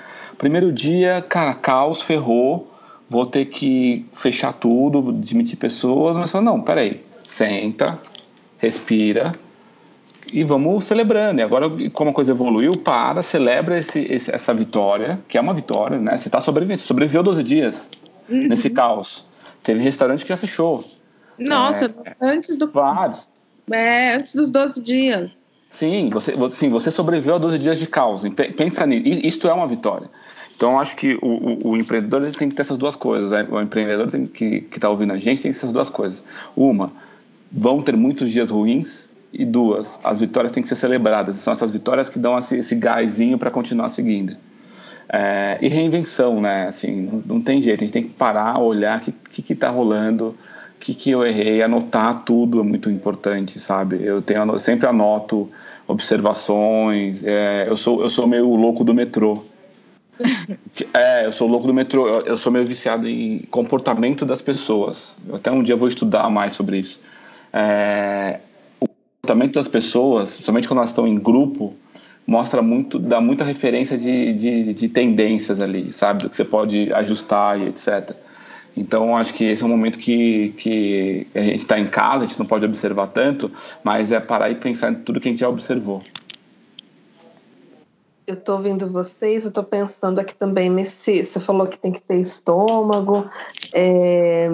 [0.40, 2.72] Primeiro dia, cara, caos, ferrou,
[3.10, 6.16] vou ter que fechar tudo, demitir pessoas.
[6.16, 7.98] Mas fala, não, peraí, senta,
[8.56, 9.34] respira,
[10.32, 11.40] e vamos celebrando.
[11.40, 15.52] E agora, como a coisa evoluiu, para, celebra esse, esse, essa vitória, que é uma
[15.52, 16.16] vitória, né?
[16.16, 17.86] Você está sobrevivendo, você sobreviveu 12 dias
[18.26, 18.48] uhum.
[18.48, 19.26] nesse caos.
[19.62, 20.82] Teve restaurante que já fechou.
[21.38, 22.66] Nossa, é, antes do.
[22.66, 23.28] Vários.
[23.70, 25.38] É, antes dos 12 dias.
[25.68, 28.22] Sim, você, sim, você sobreviveu a 12 dias de caos.
[28.56, 29.26] Pensa nisso.
[29.26, 30.08] Isto é uma vitória.
[30.60, 33.30] Então, acho que o, o, o empreendedor tem que ter essas duas coisas.
[33.30, 33.48] Né?
[33.50, 36.22] O empreendedor tem que está ouvindo a gente tem essas duas coisas.
[36.54, 36.92] Uma,
[37.50, 41.36] vão ter muitos dias ruins, e duas, as vitórias têm que ser celebradas.
[41.36, 44.36] São essas vitórias que dão esse, esse gásinho para continuar seguindo.
[45.08, 46.68] É, e reinvenção, né?
[46.68, 49.70] Assim, não, não, tem jeito, a gente tem que parar, olhar o que, que, está
[49.70, 50.36] rolando,
[50.76, 53.98] o que, que eu errei, anotar tudo é muito importante, sabe?
[54.02, 55.50] Eu, tenho, eu sempre anoto
[55.88, 59.42] observações, é, eu, sou, eu sou meio louco do metrô.
[60.94, 65.16] É, eu sou louco do metrô, eu, sou meio viciado em comportamento das pessoas.
[65.32, 67.00] Até um dia vou estudar mais sobre isso.
[67.52, 68.40] É,
[69.20, 71.74] comportamento das pessoas, somente quando elas estão em grupo,
[72.26, 76.28] mostra muito, dá muita referência de, de, de tendências ali, sabe?
[76.28, 78.14] Que você pode ajustar e etc.
[78.76, 82.26] Então, acho que esse é um momento que, que a gente está em casa, a
[82.26, 83.50] gente não pode observar tanto,
[83.82, 86.00] mas é parar e pensar em tudo que a gente já observou
[88.30, 91.24] eu estou ouvindo vocês, eu estou pensando aqui também nesse.
[91.24, 93.28] Você falou que tem que ter estômago,
[93.74, 94.48] é,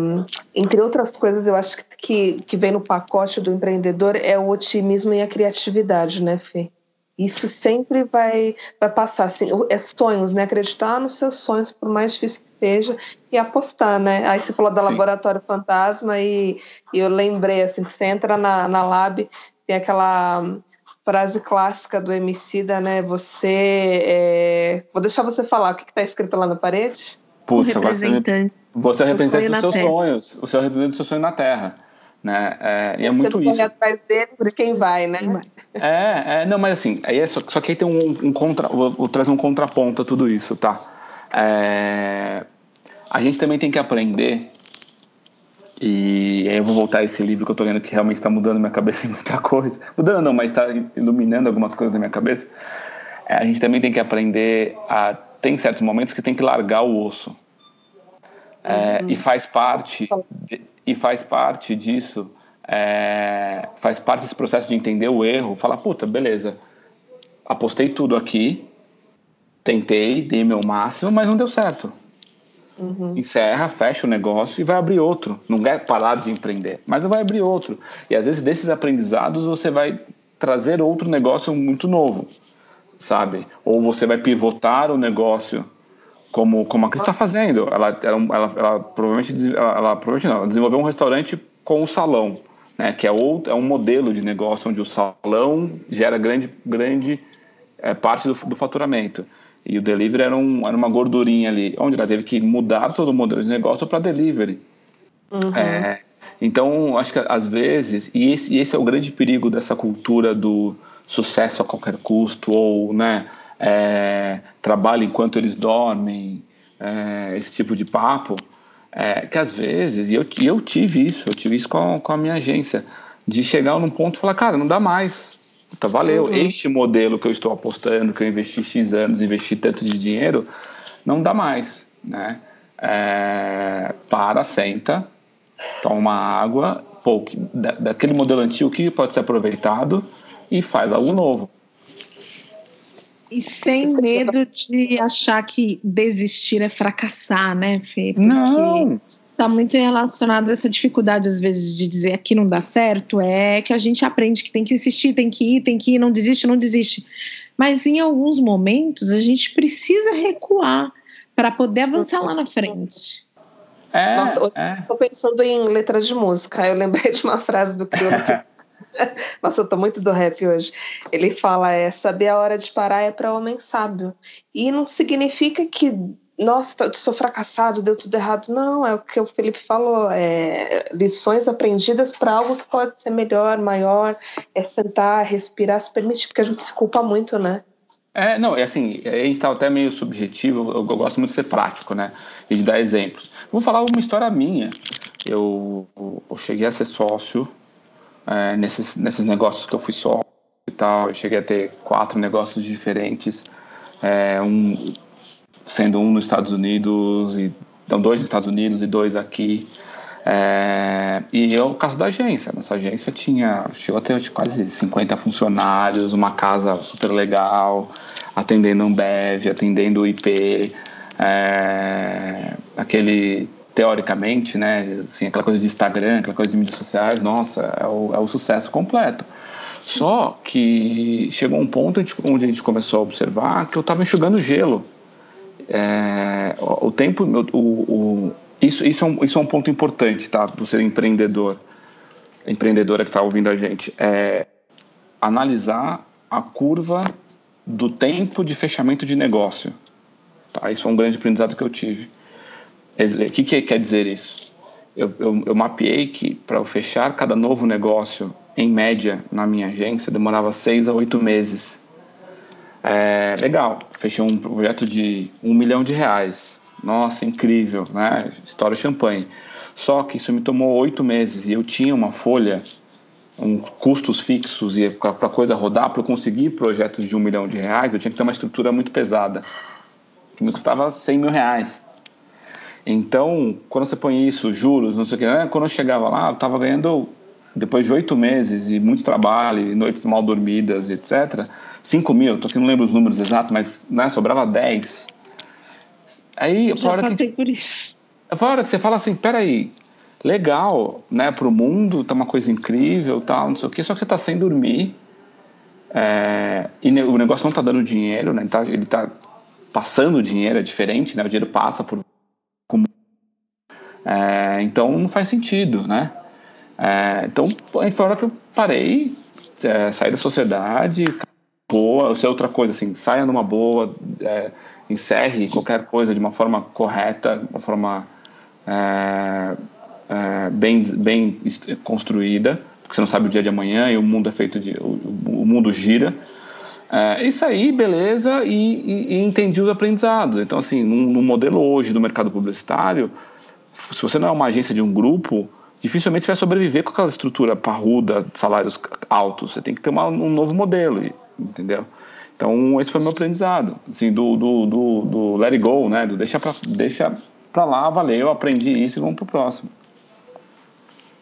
[0.55, 5.15] entre outras coisas, eu acho que, que vem no pacote do empreendedor é o otimismo
[5.15, 6.71] e a criatividade, né, Fê?
[7.19, 10.43] Isso sempre vai, vai passar, assim, é sonhos, né?
[10.43, 12.97] Acreditar nos seus sonhos, por mais difícil que seja,
[13.33, 14.27] e apostar, né?
[14.27, 14.91] Aí você falou da Sim.
[14.91, 16.61] Laboratório Fantasma e,
[16.93, 19.29] e, eu lembrei, assim, que você entra na, na Lab,
[19.67, 20.59] tem aquela
[21.07, 23.01] frase clássica do Emicida, né?
[23.01, 24.03] Você.
[24.05, 24.85] É...
[24.93, 25.73] Vou deixar você falar.
[25.73, 27.19] O que está escrito lá na parede?
[27.47, 28.53] Putz, representante.
[28.75, 29.87] Você é o representante dos seus terra.
[29.87, 30.39] sonhos.
[30.41, 31.77] Você o representante do seu sonho na Terra.
[32.23, 32.57] Né?
[32.61, 33.55] É, e é muito isso.
[33.55, 35.21] Você atrás dele por quem vai, né?
[35.73, 38.67] É, é, não, mas assim, aí é só, só que aí tem um, um contra.
[38.67, 40.83] Vou, vou trazer um contraponto a tudo isso, tá?
[41.33, 42.45] É,
[43.09, 44.51] a gente também tem que aprender
[45.81, 48.31] e aí eu vou voltar a esse livro que eu tô lendo que realmente está
[48.31, 49.79] mudando minha cabeça em muita coisa.
[49.97, 52.49] Mudando não, mas está iluminando algumas coisas na minha cabeça.
[53.27, 55.15] É, a gente também tem que aprender a...
[55.43, 57.37] Tem certos momentos que tem que largar o osso.
[58.65, 59.11] É, uhum.
[59.11, 60.09] E faz parte...
[60.31, 62.31] De, e faz parte disso...
[62.69, 65.55] É, faz parte desse processo de entender o erro.
[65.57, 66.57] Falar, puta, beleza.
[67.45, 68.67] Apostei tudo aqui.
[69.63, 71.93] Tentei, dei meu máximo, mas não deu certo
[72.79, 73.15] Uhum.
[73.17, 75.41] Encerra, fecha o negócio e vai abrir outro.
[75.49, 77.79] Não é parar de empreender, mas vai abrir outro.
[78.11, 80.01] E às vezes desses aprendizados você vai
[80.39, 82.29] trazer outro negócio muito novo,
[82.99, 83.47] sabe?
[83.65, 85.65] Ou você vai pivotar o negócio
[86.31, 87.67] como, como a Cris está fazendo.
[87.73, 91.87] Ela, ela, ela, ela, provavelmente, ela, ela, provavelmente não, ela desenvolveu um restaurante com o
[91.87, 92.37] salão,
[92.77, 92.93] né?
[92.93, 97.19] Que é, outro, é um modelo de negócio onde o salão gera grande, grande
[97.79, 99.25] é, parte do, do faturamento.
[99.67, 103.09] E o delivery era, um, era uma gordurinha ali, onde ela teve que mudar todo
[103.09, 104.61] o modelo de negócio para delivery.
[105.31, 105.55] Uhum.
[105.55, 106.01] É,
[106.41, 110.35] então, acho que às vezes, e esse, e esse é o grande perigo dessa cultura
[110.35, 110.77] do
[111.07, 113.27] sucesso a qualquer custo, ou né,
[113.59, 116.43] é, trabalho enquanto eles dormem,
[116.79, 118.37] é, esse tipo de papo,
[118.93, 122.17] é, que às vezes, e eu, eu tive isso, eu tive isso com, com a
[122.17, 122.85] minha agência,
[123.27, 125.36] de chegar num ponto e falar, cara, não dá mais,
[125.77, 126.25] Puta, valeu.
[126.25, 126.35] Uhum.
[126.35, 130.49] Este modelo que eu estou apostando, que eu investi X anos, investi tanto de dinheiro,
[131.05, 132.41] não dá mais, né?
[132.79, 135.07] É, para, senta,
[135.83, 137.25] toma água, pô,
[137.81, 140.05] daquele modelo antigo que pode ser aproveitado
[140.51, 141.51] e faz algo novo.
[143.31, 148.13] E sem medo de achar que desistir é fracassar, né, Fê?
[148.15, 149.01] Porque não
[149.37, 153.61] está muito relacionado a essa dificuldade, às vezes, de dizer aqui não dá certo, é
[153.61, 156.11] que a gente aprende que tem que insistir, tem que ir, tem que ir, não
[156.11, 157.07] desiste, não desiste.
[157.57, 160.93] Mas em alguns momentos a gente precisa recuar
[161.35, 163.27] para poder avançar lá na frente.
[163.93, 164.83] É, Nossa, eu é.
[164.89, 166.67] tô pensando em letras de música.
[166.67, 168.33] Eu lembrei de uma frase do Criolo que
[169.43, 170.73] Nossa, eu tô muito do rap hoje.
[171.13, 174.15] Ele fala: é saber a hora de parar é para homem sábio.
[174.55, 175.93] E não significa que,
[176.39, 178.49] nossa, sou fracassado, deu tudo errado.
[178.49, 183.11] Não, é o que o Felipe falou: é lições aprendidas para algo que pode ser
[183.11, 184.17] melhor, maior.
[184.55, 187.63] É sentar, respirar, se permitir, porque a gente se culpa muito, né?
[188.13, 191.35] É, não, é assim, a gente está até meio subjetivo, eu, eu, gosto muito de
[191.35, 192.13] ser prático, né?
[192.49, 193.31] E de dar exemplos.
[193.53, 194.71] Vou falar uma história minha.
[195.25, 197.47] Eu, eu cheguei a ser sócio
[198.27, 200.23] é, nesses, nesses negócios que eu fui só
[200.67, 201.09] e tal.
[201.09, 203.45] Eu cheguei a ter quatro negócios diferentes,
[204.03, 204.95] é, um,
[205.67, 207.53] sendo um nos Estados Unidos, e,
[207.85, 209.67] então dois nos Estados Unidos e dois aqui.
[210.25, 212.53] É, e é o caso da agência.
[212.55, 217.91] Nossa agência tinha, chegou a ter quase 50 funcionários, uma casa super legal,
[218.35, 220.73] atendendo um Ambev, atendendo o IP,
[221.19, 227.61] é, aquele teoricamente, né, assim, aquela coisa de Instagram, aquela coisa de mídias sociais, nossa,
[227.79, 229.23] é o, é o sucesso completo.
[229.83, 234.43] Só que chegou um ponto onde a gente começou a observar que eu estava enxugando
[234.43, 234.85] gelo.
[235.69, 240.47] É, o tempo, o, o, isso, isso, é um, isso é um ponto importante, tá?
[240.47, 241.59] Para ser empreendedor,
[242.47, 244.47] empreendedora que está ouvindo a gente, é
[245.21, 247.05] analisar a curva
[247.67, 249.73] do tempo de fechamento de negócio.
[250.53, 250.71] Tá?
[250.71, 252.09] Isso é um grande aprendizado que eu tive.
[252.99, 254.53] O que, que quer dizer isso?
[254.97, 260.11] Eu, eu, eu mapeei que para fechar cada novo negócio, em média, na minha agência,
[260.11, 261.79] demorava seis a oito meses.
[262.89, 266.57] É, legal, fechei um projeto de um milhão de reais.
[266.85, 268.31] Nossa, incrível, né?
[268.45, 269.27] História champanhe.
[269.75, 272.63] Só que isso me tomou oito meses e eu tinha uma folha,
[273.37, 277.57] um, custos fixos e para coisa rodar, para eu conseguir projetos de um milhão de
[277.59, 279.43] reais, eu tinha que ter uma estrutura muito pesada,
[280.37, 281.83] que me custava 100 mil reais.
[282.87, 285.49] Então, quando você põe isso, juros, não sei o que, né?
[285.51, 287.09] quando eu chegava lá, eu estava ganhando,
[287.57, 291.49] depois de oito meses e muito trabalho, e noites mal dormidas, etc.,
[291.83, 295.07] 5 mil, tô aqui não lembro os números exatos, mas né, sobrava 10.
[296.37, 297.97] Aí, hora passei que, por isso.
[298.37, 299.73] Foi a hora que você fala assim, peraí,
[300.23, 304.01] legal, né, pro mundo, tá uma coisa incrível, tal, não sei o que, só que
[304.01, 304.95] você tá sem dormir,
[305.91, 309.09] é, e o negócio não tá dando dinheiro, né, ele tá, ele tá
[309.73, 312.05] passando dinheiro, é diferente, né, o dinheiro passa por
[314.07, 316.13] é, então não faz sentido, né?
[316.79, 319.15] É, então foi a hora que eu parei,
[319.63, 321.07] é, saí da sociedade,
[321.69, 324.51] boa, se é outra coisa assim, saia numa boa, é,
[324.89, 328.07] encerre qualquer coisa de uma forma correta, uma forma
[328.67, 329.57] é,
[330.09, 331.41] é, bem, bem
[331.83, 334.77] construída, porque você não sabe o dia de amanhã e o mundo é feito de.
[334.81, 336.15] o, o mundo gira.
[336.91, 340.39] É, isso aí, beleza, e, e, e, entendi os aprendizados.
[340.39, 343.11] Então, assim, no modelo hoje do mercado publicitário,
[343.93, 345.49] se você não é uma agência de um grupo,
[345.87, 349.53] dificilmente você vai sobreviver com aquela estrutura parruda, salários altos.
[349.53, 351.03] Você tem que ter uma, um novo modelo,
[351.39, 351.85] entendeu?
[352.35, 356.07] Então, esse foi meu aprendizado, assim, do, do, do, do let it go, né?
[356.07, 357.17] Do deixa pra, deixa
[357.53, 359.71] pra lá, valeu, aprendi isso e vamos pro próximo.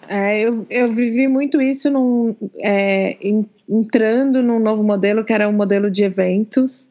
[0.08, 3.16] É, eu, eu vivi muito isso num, é,
[3.68, 6.88] entrando num novo modelo que era um modelo de eventos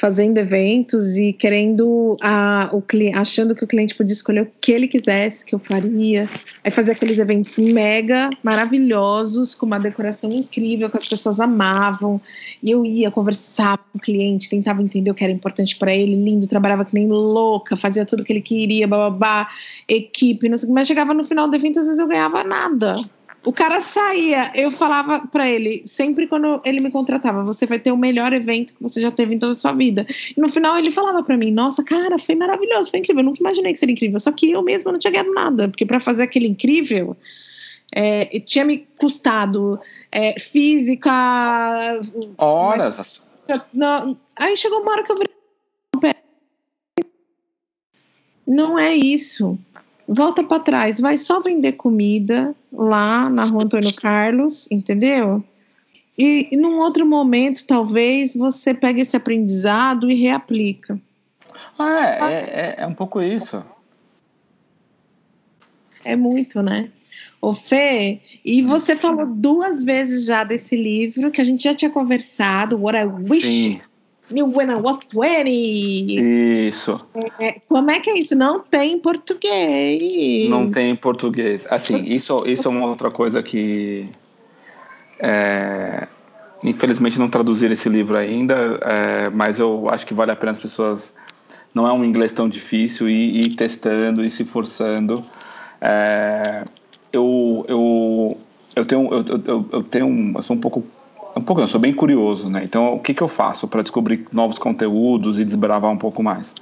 [0.00, 2.82] fazendo eventos e querendo a, o
[3.14, 6.26] achando que o cliente podia escolher o que ele quisesse, que eu faria.
[6.64, 12.18] Aí fazer aqueles eventos mega maravilhosos, com uma decoração incrível, que as pessoas amavam.
[12.62, 16.16] E eu ia conversar com o cliente, tentava entender o que era importante para ele,
[16.16, 19.48] lindo, trabalhava que nem louca, fazia tudo que ele queria, babá,
[19.86, 22.96] equipe, não sei, mas chegava no final do evento, às vezes eu ganhava nada.
[23.42, 27.90] O cara saía, eu falava para ele, sempre quando ele me contratava, você vai ter
[27.90, 30.06] o melhor evento que você já teve em toda a sua vida.
[30.36, 33.20] E no final ele falava para mim, nossa, cara, foi maravilhoso, foi incrível.
[33.20, 34.20] Eu nunca imaginei que seria incrível.
[34.20, 37.16] Só que eu mesma não tinha ganhado nada, porque para fazer aquele incrível,
[37.92, 39.80] é, tinha me custado
[40.12, 41.98] é, física.
[42.36, 43.22] Horas.
[43.48, 46.14] Mas, não, aí chegou uma hora que eu falei,
[48.46, 49.58] não é isso
[50.12, 55.42] volta para trás, vai só vender comida lá na rua Antônio Carlos, entendeu?
[56.18, 61.00] E, e num outro momento, talvez, você pegue esse aprendizado e reaplica.
[61.78, 63.64] Ah, é, é, é um pouco isso.
[66.04, 66.90] É muito, né?
[67.40, 71.90] Ô Fê, e você falou duas vezes já desse livro que a gente já tinha
[71.90, 73.80] conversado, What I Wish Sim.
[74.30, 76.68] New When I Was 20.
[76.68, 77.00] Isso.
[77.38, 78.34] É, como é que é isso?
[78.34, 80.48] Não tem português.
[80.48, 81.66] Não tem português.
[81.70, 84.08] Assim, isso, isso é uma outra coisa que.
[85.18, 86.06] É,
[86.64, 90.58] infelizmente não traduziram esse livro ainda, é, mas eu acho que vale a pena as
[90.58, 91.12] pessoas
[91.74, 95.22] não é um inglês tão difícil e ir testando e se forçando.
[95.80, 96.64] É,
[97.12, 98.38] eu, eu,
[98.74, 100.84] eu tenho, eu, eu, eu tenho, eu sou um pouco
[101.36, 102.62] um pouco, eu sou bem curioso, né?
[102.64, 106.52] Então, o que, que eu faço para descobrir novos conteúdos e desbravar um pouco mais?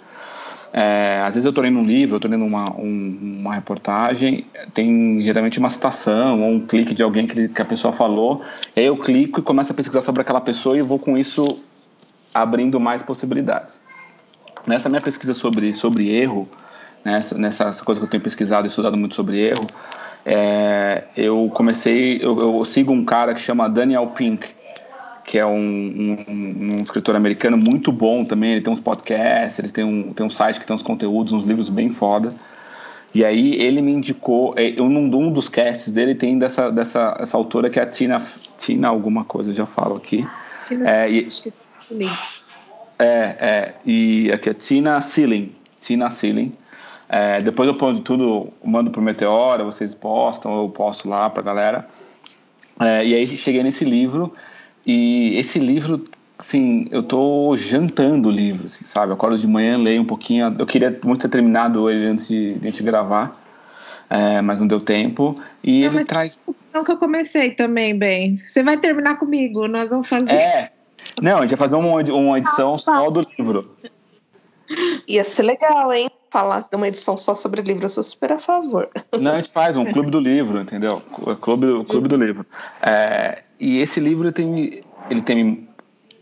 [0.73, 4.45] É, às vezes eu estou lendo um livro, eu estou lendo uma, um, uma reportagem,
[4.75, 8.43] tem geralmente uma citação ou um clique de alguém que, que a pessoa falou,
[8.77, 11.43] e aí eu clico e começo a pesquisar sobre aquela pessoa e vou com isso
[12.35, 13.81] abrindo mais possibilidades.
[14.67, 16.47] Nessa minha pesquisa sobre, sobre erro,
[17.03, 19.67] nessa, nessa coisa que eu tenho pesquisado e estudado muito sobre erro,
[20.27, 24.47] é, eu comecei, eu, eu, sigo um cara que chama Daniel Pink,
[25.29, 28.53] que é um, um, um, escritor americano muito bom também.
[28.53, 31.45] Ele tem uns podcasts, ele tem um, tem um site que tem uns conteúdos, uns
[31.45, 32.33] livros bem foda.
[33.15, 37.15] E aí ele me indicou, é, eu, num um dos casts dele tem dessa, dessa
[37.21, 38.23] essa autora que é a Tina,
[38.57, 40.27] Tina alguma coisa, eu já falo aqui.
[40.67, 41.53] Tina, é, e, acho que
[42.99, 46.55] é, é, e aqui é Tina Sealing, Tina Sealing.
[47.07, 51.87] É, depois eu ponho tudo, mando pro Meteora, vocês postam, eu posto lá pra galera.
[52.81, 54.33] É, e aí cheguei nesse livro
[54.91, 56.03] e esse livro,
[56.39, 59.11] assim, eu tô jantando o livro, assim, sabe?
[59.13, 60.57] Eu acordo de manhã, leio um pouquinho.
[60.59, 63.39] Eu queria muito ter terminado ele antes de, de a gente gravar,
[64.09, 65.35] é, mas não deu tempo.
[65.63, 66.41] E não, ele traz.
[66.73, 68.39] Não que eu comecei também, bem.
[68.39, 70.33] Você vai terminar comigo, nós vamos fazer.
[70.33, 70.73] É.
[71.21, 73.77] Não, a gente vai fazer uma, uma edição ah, só do livro.
[75.07, 76.09] Ia ser legal, hein?
[76.31, 78.89] Falar de uma edição só sobre livro, eu sou super a favor.
[79.21, 81.03] Não, a gente faz um clube do livro, entendeu?
[81.43, 82.47] Clube, clube do livro.
[82.81, 85.69] É, e esse livro tem, ele tem me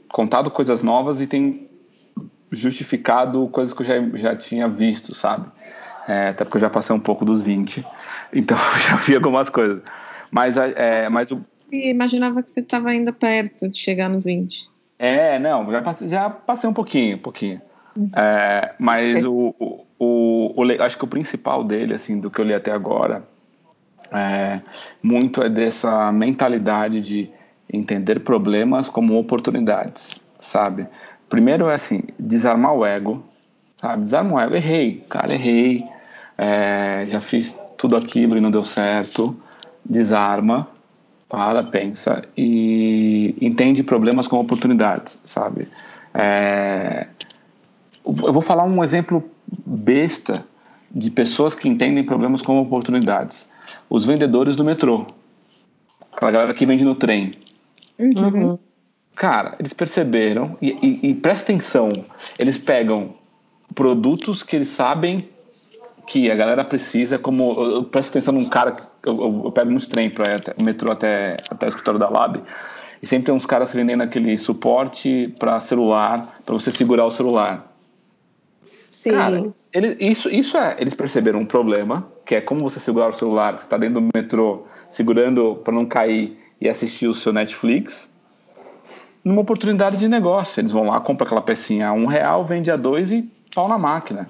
[0.08, 1.68] contado coisas novas e tem
[2.50, 5.46] justificado coisas que eu já, já tinha visto, sabe?
[6.08, 7.84] É, até porque eu já passei um pouco dos 20,
[8.32, 9.82] então eu já vi algumas coisas.
[10.30, 11.44] Mas, é, mas o.
[11.70, 14.68] Eu imaginava que você estava ainda perto de chegar nos 20.
[14.98, 17.60] É, não, já passei, já passei um pouquinho, um pouquinho.
[17.96, 18.10] Uhum.
[18.14, 22.44] É, mas o, o, o, o, acho que o principal dele, assim, do que eu
[22.44, 23.24] li até agora,
[24.12, 24.60] é,
[25.02, 27.30] muito é dessa mentalidade de
[27.72, 30.86] entender problemas como oportunidades, sabe?
[31.28, 33.22] Primeiro é assim, desarmar o ego,
[33.80, 34.02] sabe?
[34.04, 35.84] Desarmar o ego, errei, cara, errei,
[36.38, 39.36] é, já fiz tudo aquilo e não deu certo,
[39.84, 40.68] desarma,
[41.28, 45.68] para, pensa e entende problemas como oportunidades, sabe?
[46.14, 47.06] É,
[48.04, 49.28] eu vou falar um exemplo
[49.64, 50.44] besta
[50.90, 53.46] de pessoas que entendem problemas como oportunidades.
[53.88, 55.06] Os vendedores do metrô.
[56.12, 57.30] Aquela galera que vende no trem.
[57.98, 58.58] Uhum.
[59.14, 61.90] Cara, eles perceberam, e, e, e presta atenção,
[62.38, 63.14] eles pegam
[63.74, 65.26] produtos que eles sabem
[66.06, 69.70] que a galera precisa, como eu, eu presto atenção num cara, eu, eu, eu pego
[69.70, 70.24] muito trem para
[70.58, 72.42] o metrô até, até o escritório da Lab,
[73.02, 77.72] e sempre tem uns caras vendendo aquele suporte para celular, para você segurar o celular.
[78.90, 79.10] Sim.
[79.10, 83.12] Cara, ele, isso, isso é, eles perceberam um problema, que é como você segurar o
[83.12, 88.10] celular, você está dentro do metrô, segurando para não cair e assistir o seu Netflix,
[89.24, 90.60] numa oportunidade de negócio.
[90.60, 93.78] Eles vão lá, compram aquela pecinha a um real, vende a dois e pau na
[93.78, 94.28] máquina.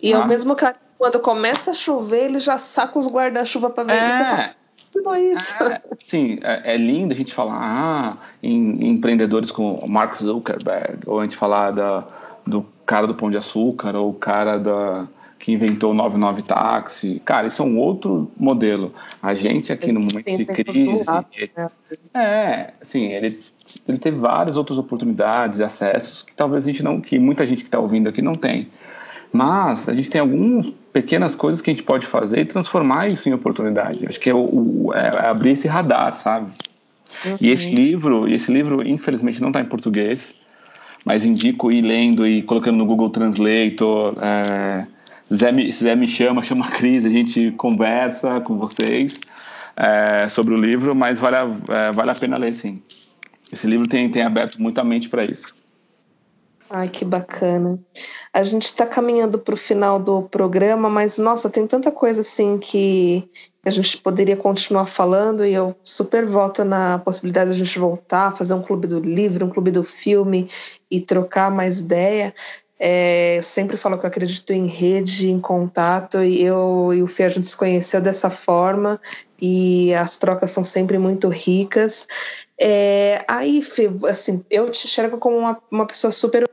[0.00, 0.16] E ah.
[0.16, 4.40] é o mesmo cara, quando começa a chover, ele já saca os guarda-chuva para vender.
[4.40, 4.54] É.
[4.90, 5.62] Tudo isso.
[5.64, 11.00] É, sim, é, é, lindo a gente falar ah, em, em empreendedores como Mark Zuckerberg,
[11.04, 12.04] ou a gente falar da,
[12.46, 15.06] do cara do Pão de Açúcar ou o cara da,
[15.38, 17.22] que inventou o 99 táxi.
[17.24, 18.92] Cara, isso é um outro modelo.
[19.22, 21.04] A gente aqui no momento de crise.
[21.06, 21.70] Né?
[22.12, 23.38] É, sim, ele,
[23.86, 27.68] ele teve várias outras oportunidades, acessos que talvez a gente não, que muita gente que
[27.68, 28.68] está ouvindo aqui não tem.
[29.32, 33.28] Mas a gente tem algumas pequenas coisas que a gente pode fazer e transformar isso
[33.28, 34.06] em oportunidade.
[34.06, 36.50] Acho que é, o, é abrir esse radar, sabe?
[37.24, 37.36] Uhum.
[37.40, 40.34] E esse livro, esse livro infelizmente não está em português
[41.04, 44.14] mas indico ir lendo e colocando no Google Translator.
[44.20, 44.86] É,
[45.32, 49.20] Zé me, Zé me chama, chama a Cris, a gente conversa com vocês
[49.76, 52.82] é, sobre o livro, mas vale a, é, vale a pena ler sim.
[53.52, 55.54] Esse livro tem, tem aberto muita mente para isso.
[56.70, 57.78] Ai, que bacana.
[58.30, 62.58] A gente está caminhando para o final do programa, mas nossa, tem tanta coisa assim
[62.58, 63.26] que
[63.64, 68.36] a gente poderia continuar falando e eu super voto na possibilidade de a gente voltar,
[68.36, 70.50] fazer um clube do livro, um clube do filme
[70.90, 72.34] e trocar mais ideia.
[72.78, 77.06] É, eu sempre falo que eu acredito em rede, em contato, e eu e o
[77.06, 79.00] Fê a gente se conheceu dessa forma
[79.40, 82.06] e as trocas são sempre muito ricas.
[82.58, 86.48] É, aí, Fê, assim, eu te enxergo como uma, uma pessoa super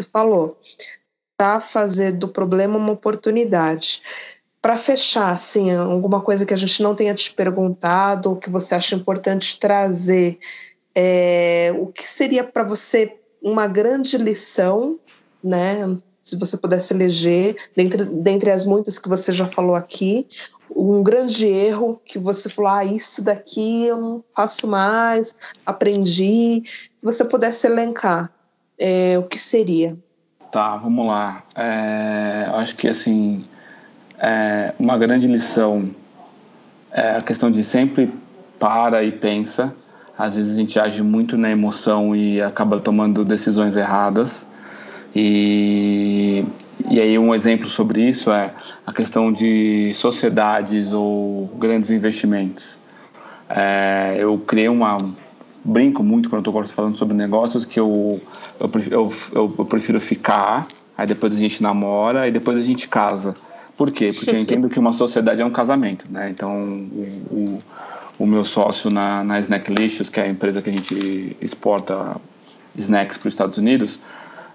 [0.00, 0.58] você falou,
[1.36, 4.02] para fazer do problema uma oportunidade.
[4.60, 8.74] Para fechar, assim, alguma coisa que a gente não tenha te perguntado, ou que você
[8.74, 10.38] acha importante trazer,
[10.94, 14.98] é, o que seria para você uma grande lição
[15.42, 15.96] né?
[16.22, 20.26] Se você pudesse eleger, dentre, dentre as muitas que você já falou aqui,
[20.74, 25.34] um grande erro que você falou, ah, isso daqui eu não faço mais,
[25.64, 26.62] aprendi.
[26.66, 28.30] Se você pudesse elencar,
[28.78, 29.96] é, o que seria?
[30.52, 31.42] Tá, vamos lá.
[31.54, 33.44] É, acho que assim,
[34.18, 35.94] é, uma grande lição
[36.92, 38.12] é a questão de sempre
[38.58, 39.74] para e pensa.
[40.20, 44.44] Às vezes a gente age muito na emoção e acaba tomando decisões erradas.
[45.16, 46.44] E,
[46.90, 48.52] e aí um exemplo sobre isso é
[48.86, 52.78] a questão de sociedades ou grandes investimentos.
[53.48, 54.98] É, eu criei uma
[55.64, 58.20] brinco muito quando estou falando sobre negócios que eu
[58.60, 60.68] eu, eu, eu, prefiro ficar,
[60.98, 63.34] aí depois a gente namora e depois a gente casa.
[63.74, 64.10] Por quê?
[64.12, 66.28] Porque eu entendo que uma sociedade é um casamento, né?
[66.28, 67.58] Então o, o,
[68.20, 72.16] o meu sócio na, na Snack Licious, que é a empresa que a gente exporta
[72.76, 73.98] snacks para os Estados Unidos,